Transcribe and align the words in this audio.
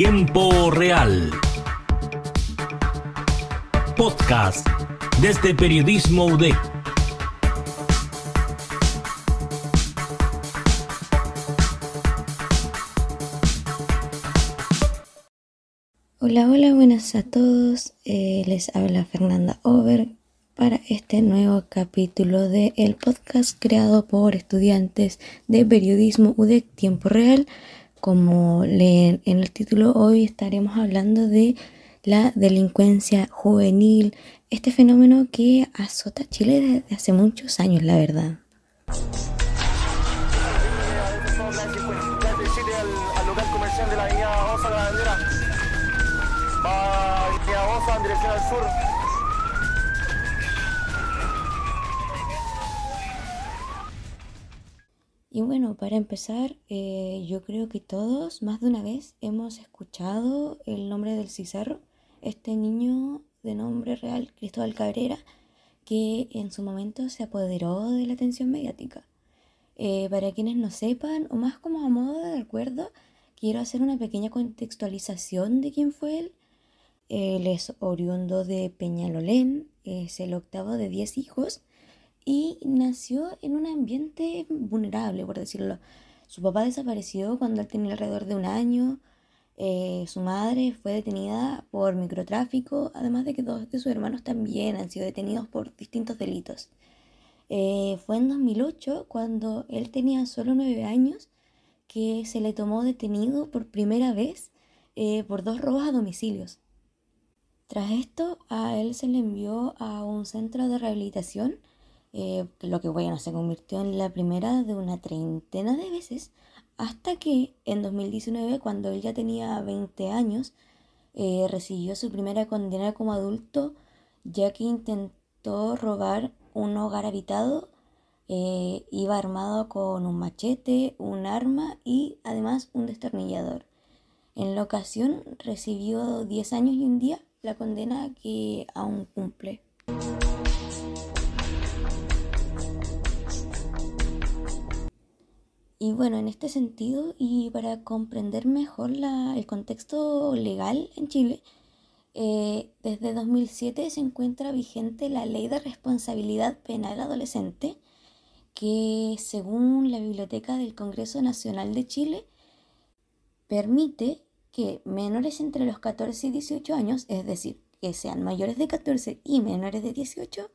Tiempo 0.00 0.70
Real. 0.70 1.28
Podcast 3.96 4.64
desde 5.20 5.56
Periodismo 5.56 6.26
UDEC. 6.26 6.54
Hola, 16.20 16.48
hola, 16.48 16.74
buenas 16.74 17.16
a 17.16 17.24
todos. 17.24 17.94
Eh, 18.04 18.44
les 18.46 18.72
habla 18.76 19.04
Fernanda 19.04 19.58
Over 19.64 20.10
para 20.54 20.80
este 20.88 21.22
nuevo 21.22 21.64
capítulo 21.68 22.48
de 22.48 22.72
el 22.76 22.94
podcast 22.94 23.58
creado 23.58 24.06
por 24.06 24.36
estudiantes 24.36 25.18
de 25.48 25.64
periodismo 25.64 26.34
UDEC 26.36 26.66
Tiempo 26.76 27.08
Real. 27.08 27.48
Como 28.00 28.64
leen 28.64 29.20
en 29.24 29.40
el 29.40 29.50
título, 29.50 29.92
hoy 29.92 30.24
estaremos 30.24 30.76
hablando 30.78 31.26
de 31.26 31.56
la 32.04 32.32
delincuencia 32.34 33.28
juvenil, 33.30 34.14
este 34.50 34.70
fenómeno 34.70 35.26
que 35.30 35.68
azota 35.74 36.24
Chile 36.24 36.60
desde 36.60 36.94
hace 36.94 37.12
muchos 37.12 37.60
años, 37.60 37.82
la 37.82 37.96
verdad. 37.96 38.38
Y 55.38 55.42
bueno, 55.42 55.76
para 55.76 55.94
empezar, 55.94 56.56
eh, 56.68 57.24
yo 57.28 57.44
creo 57.44 57.68
que 57.68 57.78
todos 57.78 58.42
más 58.42 58.60
de 58.60 58.66
una 58.66 58.82
vez 58.82 59.14
hemos 59.20 59.60
escuchado 59.60 60.58
el 60.66 60.88
nombre 60.88 61.12
del 61.12 61.28
Cizarro, 61.28 61.78
este 62.22 62.56
niño 62.56 63.22
de 63.44 63.54
nombre 63.54 63.94
real, 63.94 64.32
Cristóbal 64.34 64.74
Cabrera, 64.74 65.16
que 65.84 66.26
en 66.32 66.50
su 66.50 66.64
momento 66.64 67.08
se 67.08 67.22
apoderó 67.22 67.88
de 67.88 68.04
la 68.04 68.14
atención 68.14 68.50
mediática. 68.50 69.06
Eh, 69.76 70.08
para 70.10 70.32
quienes 70.32 70.56
no 70.56 70.72
sepan, 70.72 71.28
o 71.30 71.36
más 71.36 71.56
como 71.60 71.86
a 71.86 71.88
modo 71.88 72.18
de 72.18 72.34
recuerdo, 72.38 72.90
quiero 73.36 73.60
hacer 73.60 73.80
una 73.80 73.96
pequeña 73.96 74.30
contextualización 74.30 75.60
de 75.60 75.70
quién 75.70 75.92
fue 75.92 76.18
él. 76.18 76.32
Él 77.08 77.46
es 77.46 77.74
oriundo 77.78 78.44
de 78.44 78.70
Peñalolén, 78.76 79.68
es 79.84 80.18
el 80.18 80.34
octavo 80.34 80.72
de 80.72 80.88
diez 80.88 81.16
hijos 81.16 81.62
y 82.30 82.58
nació 82.62 83.38
en 83.40 83.56
un 83.56 83.66
ambiente 83.66 84.46
vulnerable, 84.50 85.24
por 85.24 85.38
decirlo. 85.38 85.78
Su 86.26 86.42
papá 86.42 86.62
desapareció 86.62 87.38
cuando 87.38 87.62
él 87.62 87.68
tenía 87.68 87.92
alrededor 87.92 88.26
de 88.26 88.34
un 88.34 88.44
año. 88.44 89.00
Eh, 89.56 90.04
su 90.08 90.20
madre 90.20 90.74
fue 90.74 90.92
detenida 90.92 91.64
por 91.70 91.94
microtráfico, 91.94 92.92
además 92.94 93.24
de 93.24 93.32
que 93.32 93.42
dos 93.42 93.70
de 93.70 93.78
sus 93.78 93.90
hermanos 93.90 94.24
también 94.24 94.76
han 94.76 94.90
sido 94.90 95.06
detenidos 95.06 95.48
por 95.48 95.74
distintos 95.74 96.18
delitos. 96.18 96.68
Eh, 97.48 97.98
fue 98.04 98.18
en 98.18 98.28
2008, 98.28 99.06
cuando 99.08 99.64
él 99.70 99.90
tenía 99.90 100.26
solo 100.26 100.54
nueve 100.54 100.84
años, 100.84 101.30
que 101.86 102.24
se 102.26 102.42
le 102.42 102.52
tomó 102.52 102.82
detenido 102.84 103.50
por 103.50 103.68
primera 103.68 104.12
vez 104.12 104.50
eh, 104.96 105.24
por 105.24 105.44
dos 105.44 105.62
robos 105.62 105.88
a 105.88 105.92
domicilios. 105.92 106.58
Tras 107.68 107.90
esto, 107.90 108.36
a 108.50 108.76
él 108.76 108.94
se 108.94 109.06
le 109.06 109.16
envió 109.16 109.74
a 109.78 110.04
un 110.04 110.26
centro 110.26 110.68
de 110.68 110.76
rehabilitación 110.76 111.56
eh, 112.20 112.48
lo 112.62 112.80
que 112.80 112.88
bueno, 112.88 113.16
se 113.18 113.32
convirtió 113.32 113.80
en 113.80 113.96
la 113.96 114.10
primera 114.10 114.64
de 114.64 114.74
una 114.74 115.00
treintena 115.00 115.76
de 115.76 115.88
veces, 115.88 116.32
hasta 116.76 117.14
que 117.14 117.54
en 117.64 117.80
2019, 117.80 118.58
cuando 118.58 118.90
él 118.90 119.00
ya 119.02 119.14
tenía 119.14 119.60
20 119.60 120.10
años, 120.10 120.52
eh, 121.14 121.46
recibió 121.48 121.94
su 121.94 122.10
primera 122.10 122.46
condena 122.48 122.92
como 122.92 123.12
adulto, 123.12 123.74
ya 124.24 124.52
que 124.52 124.64
intentó 124.64 125.76
robar 125.76 126.32
un 126.54 126.76
hogar 126.76 127.06
habitado, 127.06 127.68
eh, 128.26 128.84
iba 128.90 129.16
armado 129.16 129.68
con 129.68 130.04
un 130.04 130.18
machete, 130.18 130.96
un 130.98 131.24
arma 131.24 131.78
y 131.84 132.18
además 132.24 132.68
un 132.72 132.86
destornillador. 132.86 133.64
En 134.34 134.56
la 134.56 134.64
ocasión 134.64 135.22
recibió 135.38 136.24
10 136.24 136.52
años 136.52 136.74
y 136.74 136.84
un 136.84 136.98
día 136.98 137.20
la 137.42 137.54
condena 137.54 138.12
que 138.20 138.66
aún 138.74 139.04
cumple. 139.14 139.67
Y 145.80 145.92
bueno, 145.92 146.18
en 146.18 146.26
este 146.26 146.48
sentido, 146.48 147.14
y 147.18 147.50
para 147.50 147.84
comprender 147.84 148.46
mejor 148.46 148.90
el 148.90 149.46
contexto 149.46 150.34
legal 150.34 150.90
en 150.96 151.06
Chile, 151.08 151.42
eh, 152.14 152.72
desde 152.82 153.14
2007 153.14 153.88
se 153.90 154.00
encuentra 154.00 154.50
vigente 154.50 155.08
la 155.08 155.24
Ley 155.24 155.46
de 155.46 155.60
Responsabilidad 155.60 156.58
Penal 156.58 156.98
Adolescente, 157.00 157.78
que 158.54 159.14
según 159.20 159.92
la 159.92 160.00
Biblioteca 160.00 160.56
del 160.56 160.74
Congreso 160.74 161.22
Nacional 161.22 161.72
de 161.74 161.86
Chile, 161.86 162.26
permite 163.46 164.24
que 164.50 164.82
menores 164.84 165.38
entre 165.38 165.64
los 165.64 165.78
14 165.78 166.26
y 166.26 166.30
18 166.30 166.74
años, 166.74 167.06
es 167.08 167.24
decir, 167.24 167.62
que 167.80 167.94
sean 167.94 168.24
mayores 168.24 168.58
de 168.58 168.66
14 168.66 169.20
y 169.22 169.40
menores 169.42 169.84
de 169.84 169.92
18, 169.92 170.50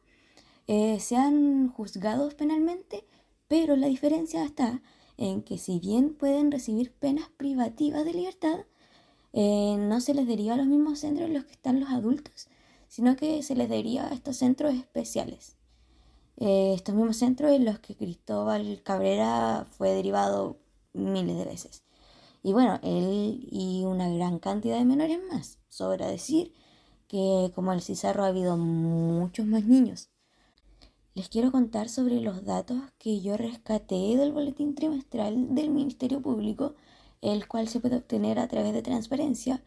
eh, 0.67 0.99
sean 0.99 1.69
juzgados 1.69 2.33
penalmente, 2.35 3.05
pero 3.47 3.77
la 3.77 3.87
diferencia 3.87 4.43
está 4.43 4.81
en 5.17 5.43
que 5.43 5.57
si 5.57 5.79
bien 5.79 6.13
pueden 6.13 6.51
recibir 6.51 6.91
penas 6.93 7.29
privativas 7.37 8.05
de 8.05 8.13
libertad, 8.13 8.65
eh, 9.33 9.75
no 9.77 10.01
se 10.01 10.13
les 10.13 10.27
deriva 10.27 10.53
a 10.53 10.57
los 10.57 10.67
mismos 10.67 10.99
centros 10.99 11.27
en 11.27 11.33
los 11.33 11.45
que 11.45 11.53
están 11.53 11.79
los 11.79 11.89
adultos, 11.89 12.47
sino 12.87 13.15
que 13.15 13.41
se 13.43 13.55
les 13.55 13.69
deriva 13.69 14.07
a 14.07 14.13
estos 14.13 14.37
centros 14.37 14.73
especiales. 14.73 15.57
Eh, 16.37 16.73
estos 16.75 16.95
mismos 16.95 17.17
centros 17.17 17.51
en 17.51 17.65
los 17.65 17.79
que 17.79 17.95
Cristóbal 17.95 18.81
Cabrera 18.83 19.67
fue 19.71 19.91
derivado 19.91 20.57
miles 20.93 21.37
de 21.37 21.45
veces. 21.45 21.83
Y 22.43 22.53
bueno, 22.53 22.79
él 22.83 23.47
y 23.51 23.83
una 23.85 24.09
gran 24.09 24.39
cantidad 24.39 24.77
de 24.77 24.85
menores 24.85 25.19
más. 25.31 25.59
Sobra 25.69 26.07
decir 26.07 26.53
que 27.07 27.51
como 27.55 27.73
el 27.73 27.81
Cizarro 27.81 28.23
ha 28.23 28.27
habido 28.27 28.57
muchos 28.57 29.45
más 29.45 29.63
niños 29.65 30.12
les 31.15 31.29
quiero 31.29 31.51
contar 31.51 31.89
sobre 31.89 32.19
los 32.21 32.43
datos 32.43 32.81
que 32.97 33.21
yo 33.21 33.37
rescaté 33.37 34.17
del 34.17 34.31
boletín 34.31 34.73
trimestral 34.73 35.53
del 35.53 35.69
Ministerio 35.69 36.21
Público, 36.21 36.73
el 37.21 37.47
cual 37.47 37.67
se 37.67 37.79
puede 37.79 37.97
obtener 37.97 38.39
a 38.39 38.47
través 38.47 38.73
de 38.73 38.81
transparencia, 38.81 39.63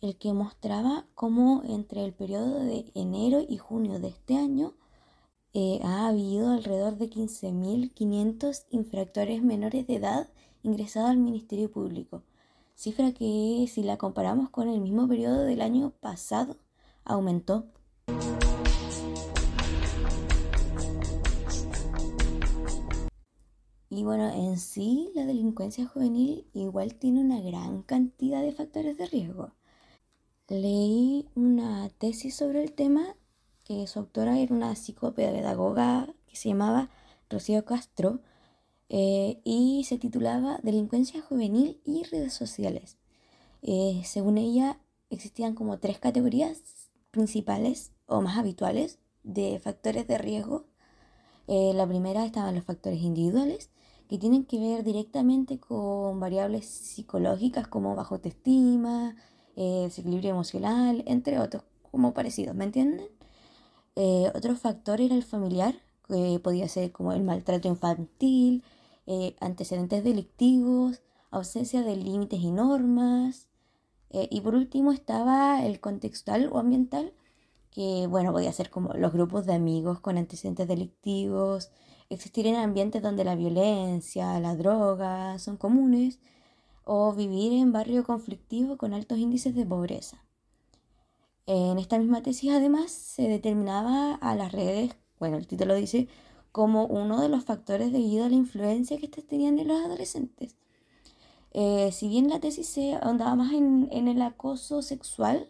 el 0.00 0.16
que 0.16 0.32
mostraba 0.32 1.06
cómo 1.14 1.62
entre 1.64 2.04
el 2.04 2.14
periodo 2.14 2.60
de 2.60 2.90
enero 2.94 3.44
y 3.46 3.58
junio 3.58 4.00
de 4.00 4.08
este 4.08 4.36
año 4.36 4.74
eh, 5.52 5.80
ha 5.82 6.08
habido 6.08 6.50
alrededor 6.50 6.96
de 6.96 7.10
15.500 7.10 8.66
infractores 8.70 9.42
menores 9.42 9.86
de 9.86 9.96
edad 9.96 10.28
ingresados 10.62 11.10
al 11.10 11.18
Ministerio 11.18 11.70
Público, 11.70 12.22
cifra 12.74 13.12
que 13.12 13.66
si 13.68 13.82
la 13.82 13.98
comparamos 13.98 14.50
con 14.50 14.68
el 14.68 14.80
mismo 14.80 15.06
periodo 15.08 15.42
del 15.44 15.60
año 15.60 15.92
pasado 16.00 16.56
aumentó. 17.04 17.66
Y 23.98 24.04
bueno, 24.04 24.32
en 24.32 24.58
sí 24.58 25.10
la 25.16 25.26
delincuencia 25.26 25.84
juvenil 25.84 26.46
igual 26.54 26.94
tiene 26.94 27.20
una 27.20 27.40
gran 27.40 27.82
cantidad 27.82 28.42
de 28.42 28.52
factores 28.52 28.96
de 28.96 29.06
riesgo. 29.06 29.50
Leí 30.46 31.26
una 31.34 31.88
tesis 31.98 32.36
sobre 32.36 32.62
el 32.62 32.74
tema 32.74 33.16
que 33.64 33.88
su 33.88 33.98
autora 33.98 34.38
era 34.38 34.54
una 34.54 34.76
psicopedagoga 34.76 36.14
que 36.28 36.36
se 36.36 36.50
llamaba 36.50 36.90
Rocío 37.28 37.64
Castro 37.64 38.20
eh, 38.88 39.40
y 39.42 39.82
se 39.82 39.98
titulaba 39.98 40.60
Delincuencia 40.62 41.20
juvenil 41.20 41.80
y 41.84 42.04
redes 42.04 42.34
sociales. 42.34 42.98
Eh, 43.62 44.02
según 44.04 44.38
ella, 44.38 44.78
existían 45.10 45.56
como 45.56 45.80
tres 45.80 45.98
categorías 45.98 46.88
principales 47.10 47.90
o 48.06 48.20
más 48.20 48.38
habituales 48.38 49.00
de 49.24 49.58
factores 49.58 50.06
de 50.06 50.18
riesgo. 50.18 50.66
Eh, 51.48 51.72
la 51.74 51.88
primera 51.88 52.24
estaban 52.24 52.54
los 52.54 52.64
factores 52.64 53.00
individuales, 53.00 53.70
que 54.08 54.18
tienen 54.18 54.44
que 54.44 54.58
ver 54.58 54.84
directamente 54.84 55.58
con 55.58 56.18
variables 56.18 56.66
psicológicas 56.66 57.68
como 57.68 57.94
bajo 57.94 58.14
autoestima, 58.14 59.14
eh, 59.56 59.82
desequilibrio 59.84 60.30
emocional, 60.30 61.04
entre 61.06 61.38
otros, 61.38 61.62
como 61.90 62.14
parecidos, 62.14 62.54
¿me 62.54 62.64
entienden? 62.64 63.06
Eh, 63.96 64.30
otro 64.34 64.56
factor 64.56 65.00
era 65.00 65.14
el 65.14 65.24
familiar, 65.24 65.74
que 66.06 66.40
podía 66.42 66.68
ser 66.68 66.90
como 66.92 67.12
el 67.12 67.22
maltrato 67.22 67.68
infantil, 67.68 68.64
eh, 69.06 69.36
antecedentes 69.40 70.04
delictivos, 70.04 71.02
ausencia 71.30 71.82
de 71.82 71.96
límites 71.96 72.40
y 72.40 72.50
normas. 72.50 73.46
y 74.30 74.40
por 74.40 74.54
último 74.54 74.92
estaba 74.92 75.62
el 75.66 75.80
contextual 75.80 76.48
o 76.50 76.58
ambiental, 76.58 77.12
que 77.70 78.06
bueno, 78.08 78.32
podía 78.32 78.52
ser 78.52 78.70
como 78.70 78.92
los 78.94 79.12
grupos 79.12 79.46
de 79.46 79.54
amigos 79.54 80.00
con 80.00 80.18
antecedentes 80.18 80.68
delictivos, 80.68 81.70
existir 82.10 82.46
en 82.46 82.56
ambientes 82.56 83.02
donde 83.02 83.24
la 83.24 83.34
violencia, 83.34 84.38
la 84.40 84.56
droga 84.56 85.38
son 85.38 85.56
comunes, 85.56 86.18
o 86.84 87.12
vivir 87.12 87.52
en 87.52 87.72
barrio 87.72 88.04
conflictivo 88.04 88.78
con 88.78 88.94
altos 88.94 89.18
índices 89.18 89.54
de 89.54 89.66
pobreza. 89.66 90.24
En 91.46 91.78
esta 91.78 91.98
misma 91.98 92.22
tesis 92.22 92.50
además 92.50 92.90
se 92.90 93.22
determinaba 93.22 94.14
a 94.14 94.34
las 94.34 94.52
redes, 94.52 94.96
bueno, 95.18 95.36
el 95.36 95.46
título 95.46 95.74
dice, 95.74 96.08
como 96.52 96.86
uno 96.86 97.20
de 97.20 97.28
los 97.28 97.44
factores 97.44 97.92
debido 97.92 98.24
a 98.24 98.28
la 98.28 98.34
influencia 98.34 98.98
que 98.98 99.06
estas 99.06 99.24
tenían 99.24 99.58
en 99.58 99.68
los 99.68 99.80
adolescentes. 99.84 100.56
Eh, 101.52 101.90
si 101.92 102.08
bien 102.08 102.28
la 102.28 102.40
tesis 102.40 102.68
se 102.68 102.94
ahondaba 102.94 103.34
más 103.34 103.52
en, 103.52 103.88
el 103.90 104.22
acoso 104.22 104.82
sexual, 104.82 105.48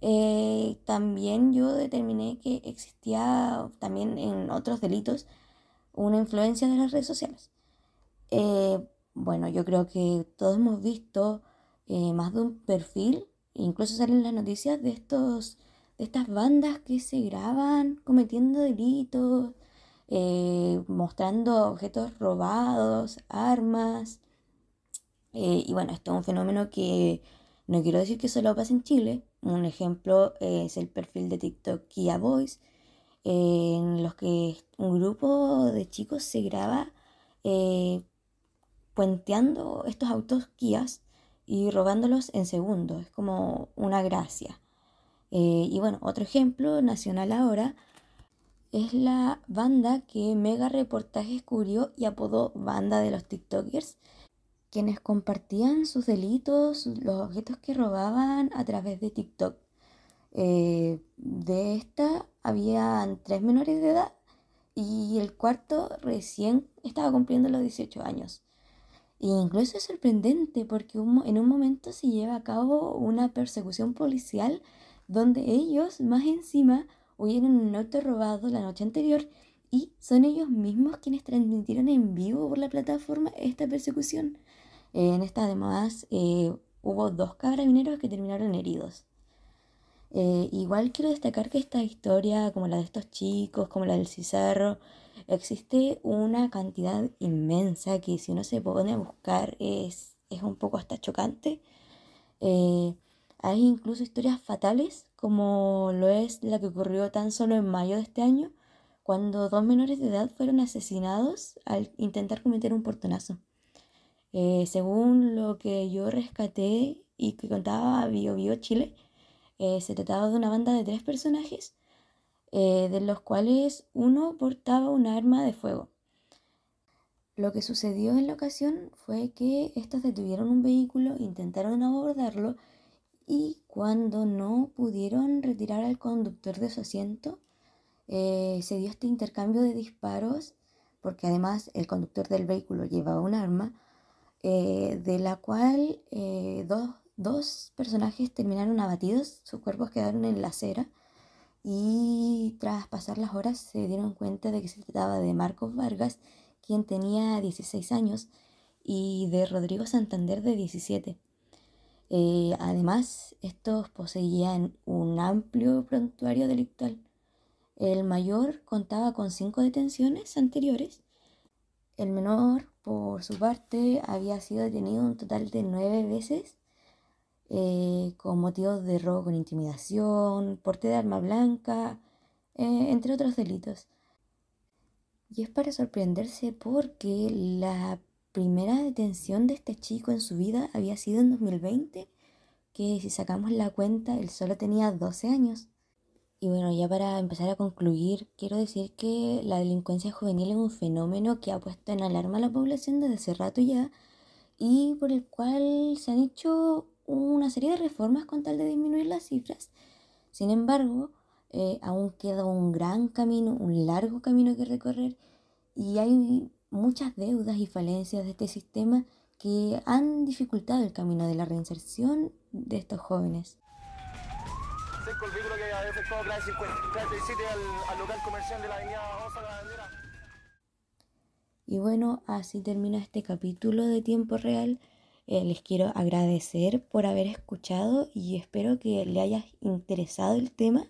eh, 0.00 0.78
también 0.84 1.52
yo 1.52 1.72
determiné 1.74 2.38
que 2.38 2.62
existía 2.64 3.70
también 3.78 4.18
en 4.18 4.50
otros 4.50 4.80
delitos 4.80 5.26
una 5.92 6.18
influencia 6.18 6.68
de 6.68 6.76
las 6.76 6.92
redes 6.92 7.06
sociales. 7.06 7.50
Eh, 8.30 8.78
bueno, 9.14 9.48
yo 9.48 9.64
creo 9.64 9.86
que 9.88 10.26
todos 10.36 10.56
hemos 10.56 10.82
visto 10.82 11.42
más 12.14 12.32
de 12.32 12.40
un 12.40 12.58
perfil 12.60 13.26
Incluso 13.54 13.96
salen 13.96 14.22
las 14.22 14.32
noticias 14.32 14.82
de 14.82 14.90
estos 14.90 15.58
de 15.98 16.04
estas 16.04 16.28
bandas 16.28 16.78
que 16.80 16.98
se 17.00 17.20
graban 17.22 17.96
cometiendo 18.04 18.60
delitos, 18.60 19.52
eh, 20.08 20.82
mostrando 20.88 21.68
objetos 21.68 22.18
robados, 22.18 23.18
armas. 23.28 24.20
Eh, 25.32 25.64
y 25.66 25.72
bueno, 25.72 25.92
esto 25.92 26.12
es 26.12 26.16
un 26.18 26.24
fenómeno 26.24 26.70
que 26.70 27.22
no 27.66 27.82
quiero 27.82 27.98
decir 27.98 28.18
que 28.18 28.28
solo 28.28 28.54
pasa 28.56 28.72
en 28.72 28.82
Chile. 28.82 29.24
Un 29.42 29.64
ejemplo 29.64 30.34
es 30.40 30.76
el 30.76 30.88
perfil 30.88 31.28
de 31.28 31.38
TikTok 31.38 31.88
Kia 31.88 32.18
Boys, 32.18 32.60
en 33.24 34.02
los 34.02 34.14
que 34.14 34.56
un 34.76 34.98
grupo 34.98 35.66
de 35.66 35.88
chicos 35.88 36.22
se 36.22 36.42
graba 36.42 36.92
eh, 37.44 38.02
puenteando 38.94 39.84
estos 39.86 40.10
autos 40.10 40.48
Kias 40.56 41.02
y 41.46 41.70
robándolos 41.70 42.30
en 42.34 42.46
segundos. 42.46 43.02
Es 43.02 43.10
como 43.10 43.70
una 43.76 44.02
gracia. 44.02 44.60
Eh, 45.30 45.68
y 45.70 45.78
bueno, 45.80 45.98
otro 46.02 46.24
ejemplo 46.24 46.82
nacional 46.82 47.32
ahora 47.32 47.76
es 48.72 48.92
la 48.94 49.40
banda 49.48 50.02
que 50.02 50.34
Mega 50.34 50.68
Reportajes 50.68 51.42
cubrió 51.42 51.92
y 51.96 52.04
apodó 52.04 52.52
Banda 52.54 53.00
de 53.00 53.10
los 53.10 53.24
TikTokers, 53.24 53.96
quienes 54.70 55.00
compartían 55.00 55.86
sus 55.86 56.06
delitos, 56.06 56.86
los 56.86 57.20
objetos 57.20 57.58
que 57.58 57.74
robaban 57.74 58.50
a 58.54 58.64
través 58.64 59.00
de 59.00 59.10
TikTok. 59.10 59.56
Eh, 60.32 61.02
de 61.16 61.74
esta 61.74 62.26
había 62.42 63.18
tres 63.24 63.42
menores 63.42 63.80
de 63.82 63.90
edad 63.90 64.12
y 64.74 65.18
el 65.18 65.34
cuarto 65.34 65.88
recién 66.02 66.68
estaba 66.82 67.10
cumpliendo 67.10 67.48
los 67.48 67.60
18 67.60 68.02
años. 68.02 68.42
E 69.18 69.26
incluso 69.26 69.76
es 69.76 69.84
sorprendente 69.84 70.64
porque 70.64 70.98
en 70.98 71.38
un 71.38 71.48
momento 71.48 71.92
se 71.92 72.08
lleva 72.08 72.36
a 72.36 72.42
cabo 72.42 72.94
una 72.94 73.34
persecución 73.34 73.92
policial 73.92 74.62
donde 75.08 75.42
ellos, 75.42 76.00
más 76.00 76.24
encima, 76.24 76.86
huyeron 77.18 77.56
un 77.56 77.76
auto 77.76 78.00
robado 78.00 78.48
la 78.48 78.60
noche 78.60 78.84
anterior 78.84 79.28
y 79.70 79.92
son 79.98 80.24
ellos 80.24 80.48
mismos 80.48 80.98
quienes 80.98 81.22
transmitieron 81.22 81.88
en 81.88 82.14
vivo 82.14 82.48
por 82.48 82.58
la 82.58 82.68
plataforma 82.68 83.30
esta 83.36 83.66
persecución. 83.68 84.38
En 84.92 85.22
esta 85.22 85.44
además 85.44 86.06
eh, 86.10 86.52
hubo 86.82 87.10
dos 87.10 87.34
carabineros 87.34 87.98
que 87.98 88.08
terminaron 88.08 88.54
heridos. 88.54 89.04
Eh, 90.12 90.48
igual 90.52 90.90
quiero 90.92 91.10
destacar 91.10 91.50
que 91.50 91.58
esta 91.58 91.82
historia, 91.82 92.50
como 92.52 92.66
la 92.66 92.76
de 92.76 92.82
estos 92.82 93.10
chicos, 93.10 93.68
como 93.68 93.86
la 93.86 93.96
del 93.96 94.08
Cizarro, 94.08 94.78
existe 95.28 96.00
una 96.02 96.50
cantidad 96.50 97.08
inmensa 97.20 98.00
que 98.00 98.18
si 98.18 98.32
uno 98.32 98.42
se 98.44 98.60
pone 98.60 98.92
a 98.92 98.96
buscar 98.96 99.56
es, 99.60 100.16
es 100.30 100.42
un 100.42 100.56
poco 100.56 100.78
hasta 100.78 100.98
chocante. 100.98 101.60
Eh, 102.40 102.94
hay 103.42 103.60
incluso 103.66 104.02
historias 104.02 104.40
fatales, 104.42 105.06
como 105.16 105.92
lo 105.94 106.08
es 106.08 106.42
la 106.42 106.58
que 106.60 106.66
ocurrió 106.66 107.10
tan 107.10 107.32
solo 107.32 107.54
en 107.54 107.66
mayo 107.66 107.96
de 107.96 108.02
este 108.02 108.22
año, 108.22 108.52
cuando 109.02 109.48
dos 109.48 109.64
menores 109.64 109.98
de 109.98 110.08
edad 110.08 110.30
fueron 110.30 110.60
asesinados 110.60 111.58
al 111.64 111.90
intentar 111.96 112.42
cometer 112.42 112.72
un 112.72 112.82
portonazo. 112.82 113.38
Eh, 114.32 114.64
según 114.66 115.34
lo 115.34 115.58
que 115.58 115.90
yo 115.90 116.10
rescaté 116.10 117.02
y 117.16 117.32
que 117.32 117.48
contaba 117.48 118.06
Bio 118.06 118.36
Bio 118.36 118.56
Chile, 118.56 118.94
eh, 119.58 119.80
se 119.80 119.94
trataba 119.94 120.28
de 120.28 120.36
una 120.36 120.48
banda 120.48 120.72
de 120.72 120.84
tres 120.84 121.02
personajes 121.02 121.74
eh, 122.52 122.88
de 122.90 123.00
los 123.00 123.20
cuales 123.20 123.86
uno 123.92 124.36
portaba 124.38 124.90
un 124.90 125.06
arma 125.06 125.44
de 125.44 125.52
fuego. 125.52 125.88
Lo 127.36 127.52
que 127.52 127.62
sucedió 127.62 128.16
en 128.18 128.26
la 128.26 128.34
ocasión 128.34 128.90
fue 128.94 129.32
que 129.32 129.72
estos 129.74 130.02
detuvieron 130.02 130.48
un 130.48 130.62
vehículo, 130.62 131.16
intentaron 131.18 131.82
abordarlo 131.82 132.56
y 133.26 133.58
cuando 133.66 134.26
no 134.26 134.70
pudieron 134.74 135.42
retirar 135.42 135.84
al 135.84 135.98
conductor 135.98 136.58
de 136.58 136.70
su 136.70 136.82
asiento, 136.82 137.38
se 138.08 138.76
dio 138.78 138.88
este 138.90 139.06
intercambio 139.06 139.62
de 139.62 139.72
disparos, 139.72 140.54
porque 141.00 141.28
además 141.28 141.70
el 141.74 141.86
conductor 141.86 142.28
del 142.28 142.44
vehículo 142.44 142.84
llevaba 142.84 143.20
un 143.20 143.34
arma, 143.34 143.72
eh, 144.42 145.00
de 145.04 145.18
la 145.18 145.36
cual 145.36 146.00
dos, 146.66 146.90
dos 147.16 147.72
personajes 147.76 148.32
terminaron 148.32 148.80
abatidos, 148.80 149.40
sus 149.44 149.60
cuerpos 149.60 149.90
quedaron 149.90 150.24
en 150.24 150.42
la 150.42 150.48
acera 150.48 150.88
y 151.62 152.56
tras 152.58 152.86
pasar 152.86 153.18
las 153.18 153.34
horas 153.34 153.58
se 153.58 153.86
dieron 153.86 154.14
cuenta 154.14 154.50
de 154.50 154.62
que 154.62 154.68
se 154.68 154.82
trataba 154.82 155.18
de 155.18 155.34
Marcos 155.34 155.74
Vargas, 155.74 156.18
quien 156.62 156.84
tenía 156.84 157.40
16 157.40 157.92
años, 157.92 158.28
y 158.82 159.28
de 159.30 159.46
Rodrigo 159.46 159.86
Santander 159.86 160.42
de 160.42 160.56
17. 160.56 161.18
Eh, 162.08 162.56
además, 162.58 163.36
estos 163.42 163.90
poseían 163.90 164.74
un 164.84 165.20
amplio 165.20 165.84
prontuario 165.86 166.48
delictual. 166.48 166.98
El 167.76 168.04
mayor 168.04 168.64
contaba 168.64 169.12
con 169.12 169.30
cinco 169.30 169.62
detenciones 169.62 170.36
anteriores. 170.36 171.02
El 171.96 172.10
menor, 172.10 172.69
por 172.82 173.22
su 173.22 173.38
parte, 173.38 174.02
había 174.06 174.40
sido 174.40 174.62
detenido 174.62 175.02
un 175.02 175.16
total 175.16 175.50
de 175.50 175.62
nueve 175.62 176.04
veces 176.04 176.56
eh, 177.52 178.14
con 178.16 178.38
motivos 178.38 178.84
de 178.84 179.00
robo 179.00 179.24
con 179.24 179.34
intimidación, 179.34 180.56
porte 180.62 180.86
de 180.86 180.94
arma 180.94 181.18
blanca, 181.18 181.98
eh, 182.54 182.90
entre 182.90 183.12
otros 183.14 183.34
delitos. 183.34 183.88
Y 185.30 185.42
es 185.42 185.50
para 185.50 185.72
sorprenderse 185.72 186.52
porque 186.52 187.28
la 187.30 187.98
primera 188.32 188.76
detención 188.82 189.48
de 189.48 189.54
este 189.54 189.74
chico 189.74 190.12
en 190.12 190.20
su 190.20 190.36
vida 190.36 190.70
había 190.72 190.96
sido 190.96 191.20
en 191.20 191.30
2020, 191.30 192.08
que 192.72 193.00
si 193.00 193.10
sacamos 193.10 193.50
la 193.50 193.70
cuenta, 193.70 194.16
él 194.16 194.30
solo 194.30 194.56
tenía 194.56 194.92
12 194.92 195.28
años. 195.28 195.69
Y 196.42 196.48
bueno, 196.48 196.72
ya 196.72 196.88
para 196.88 197.18
empezar 197.18 197.50
a 197.50 197.56
concluir, 197.56 198.26
quiero 198.38 198.56
decir 198.56 198.92
que 198.96 199.42
la 199.44 199.58
delincuencia 199.58 200.10
juvenil 200.10 200.50
es 200.50 200.56
un 200.56 200.70
fenómeno 200.70 201.38
que 201.38 201.52
ha 201.52 201.60
puesto 201.60 201.92
en 201.92 202.02
alarma 202.02 202.38
a 202.38 202.40
la 202.40 202.50
población 202.50 202.98
desde 202.98 203.16
hace 203.16 203.34
rato 203.34 203.60
ya 203.60 203.90
y 204.58 204.94
por 204.98 205.12
el 205.12 205.26
cual 205.26 205.98
se 205.98 206.12
han 206.12 206.22
hecho 206.22 206.86
una 207.06 207.50
serie 207.50 207.72
de 207.72 207.76
reformas 207.76 208.24
con 208.24 208.42
tal 208.42 208.56
de 208.56 208.64
disminuir 208.64 209.04
las 209.04 209.24
cifras. 209.24 209.70
Sin 210.30 210.50
embargo, 210.50 211.10
eh, 211.50 211.78
aún 211.82 212.10
queda 212.12 212.46
un 212.46 212.72
gran 212.72 213.08
camino, 213.08 213.52
un 213.52 213.86
largo 213.86 214.22
camino 214.22 214.56
que 214.56 214.64
recorrer 214.64 215.18
y 215.74 215.98
hay 215.98 216.50
muchas 216.70 217.14
deudas 217.16 217.58
y 217.58 217.66
falencias 217.66 218.24
de 218.24 218.30
este 218.30 218.48
sistema 218.48 219.04
que 219.38 219.82
han 219.84 220.24
dificultado 220.24 220.84
el 220.84 220.92
camino 220.94 221.26
de 221.26 221.34
la 221.34 221.44
reinserción 221.44 222.32
de 222.52 222.78
estos 222.78 223.00
jóvenes. 223.00 223.58
Y 231.66 231.78
bueno, 231.78 232.22
así 232.26 232.62
termina 232.62 232.98
este 232.98 233.22
capítulo 233.22 233.86
de 233.86 234.00
tiempo 234.02 234.38
real. 234.38 234.80
Eh, 235.26 235.44
les 235.44 235.60
quiero 235.60 235.92
agradecer 235.94 236.82
por 236.82 237.06
haber 237.06 237.26
escuchado 237.26 238.08
y 238.14 238.36
espero 238.36 238.78
que 238.78 239.04
le 239.04 239.20
haya 239.20 239.44
interesado 239.60 240.36
el 240.36 240.50
tema. 240.50 240.86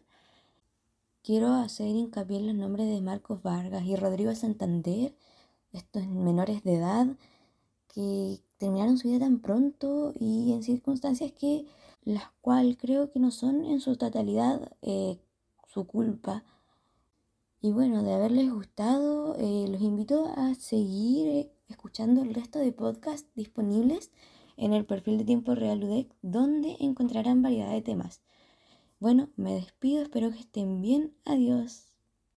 Quiero 1.22 1.52
hacer 1.52 1.88
hincapié 1.88 2.38
en 2.38 2.46
los 2.46 2.56
nombres 2.56 2.88
de 2.88 3.00
Marcos 3.02 3.42
Vargas 3.42 3.84
y 3.84 3.96
Rodrigo 3.96 4.34
Santander, 4.34 5.12
estos 5.72 6.06
menores 6.06 6.62
de 6.62 6.76
edad 6.76 7.06
que 7.92 8.40
terminaron 8.58 8.96
su 8.96 9.08
vida 9.08 9.18
tan 9.18 9.40
pronto 9.40 10.14
y 10.18 10.52
en 10.52 10.62
circunstancias 10.62 11.32
que 11.32 11.66
las 12.02 12.30
cuales 12.40 12.76
creo 12.78 13.10
que 13.10 13.18
no 13.18 13.30
son 13.30 13.64
en 13.64 13.80
su 13.80 13.96
totalidad 13.96 14.72
eh, 14.82 15.18
su 15.66 15.86
culpa. 15.86 16.44
Y 17.60 17.72
bueno, 17.72 18.02
de 18.02 18.14
haberles 18.14 18.50
gustado, 18.50 19.36
eh, 19.36 19.66
los 19.68 19.82
invito 19.82 20.32
a 20.36 20.54
seguir 20.54 21.50
escuchando 21.68 22.22
el 22.22 22.34
resto 22.34 22.58
de 22.58 22.72
podcasts 22.72 23.28
disponibles 23.34 24.10
en 24.56 24.72
el 24.72 24.84
perfil 24.84 25.18
de 25.18 25.24
Tiempo 25.24 25.54
Real 25.54 25.82
UDEC, 25.82 26.14
donde 26.22 26.76
encontrarán 26.80 27.42
variedad 27.42 27.70
de 27.72 27.82
temas. 27.82 28.22
Bueno, 28.98 29.30
me 29.36 29.54
despido, 29.54 30.02
espero 30.02 30.30
que 30.30 30.40
estén 30.40 30.82
bien. 30.82 31.14
Adiós. 31.24 31.89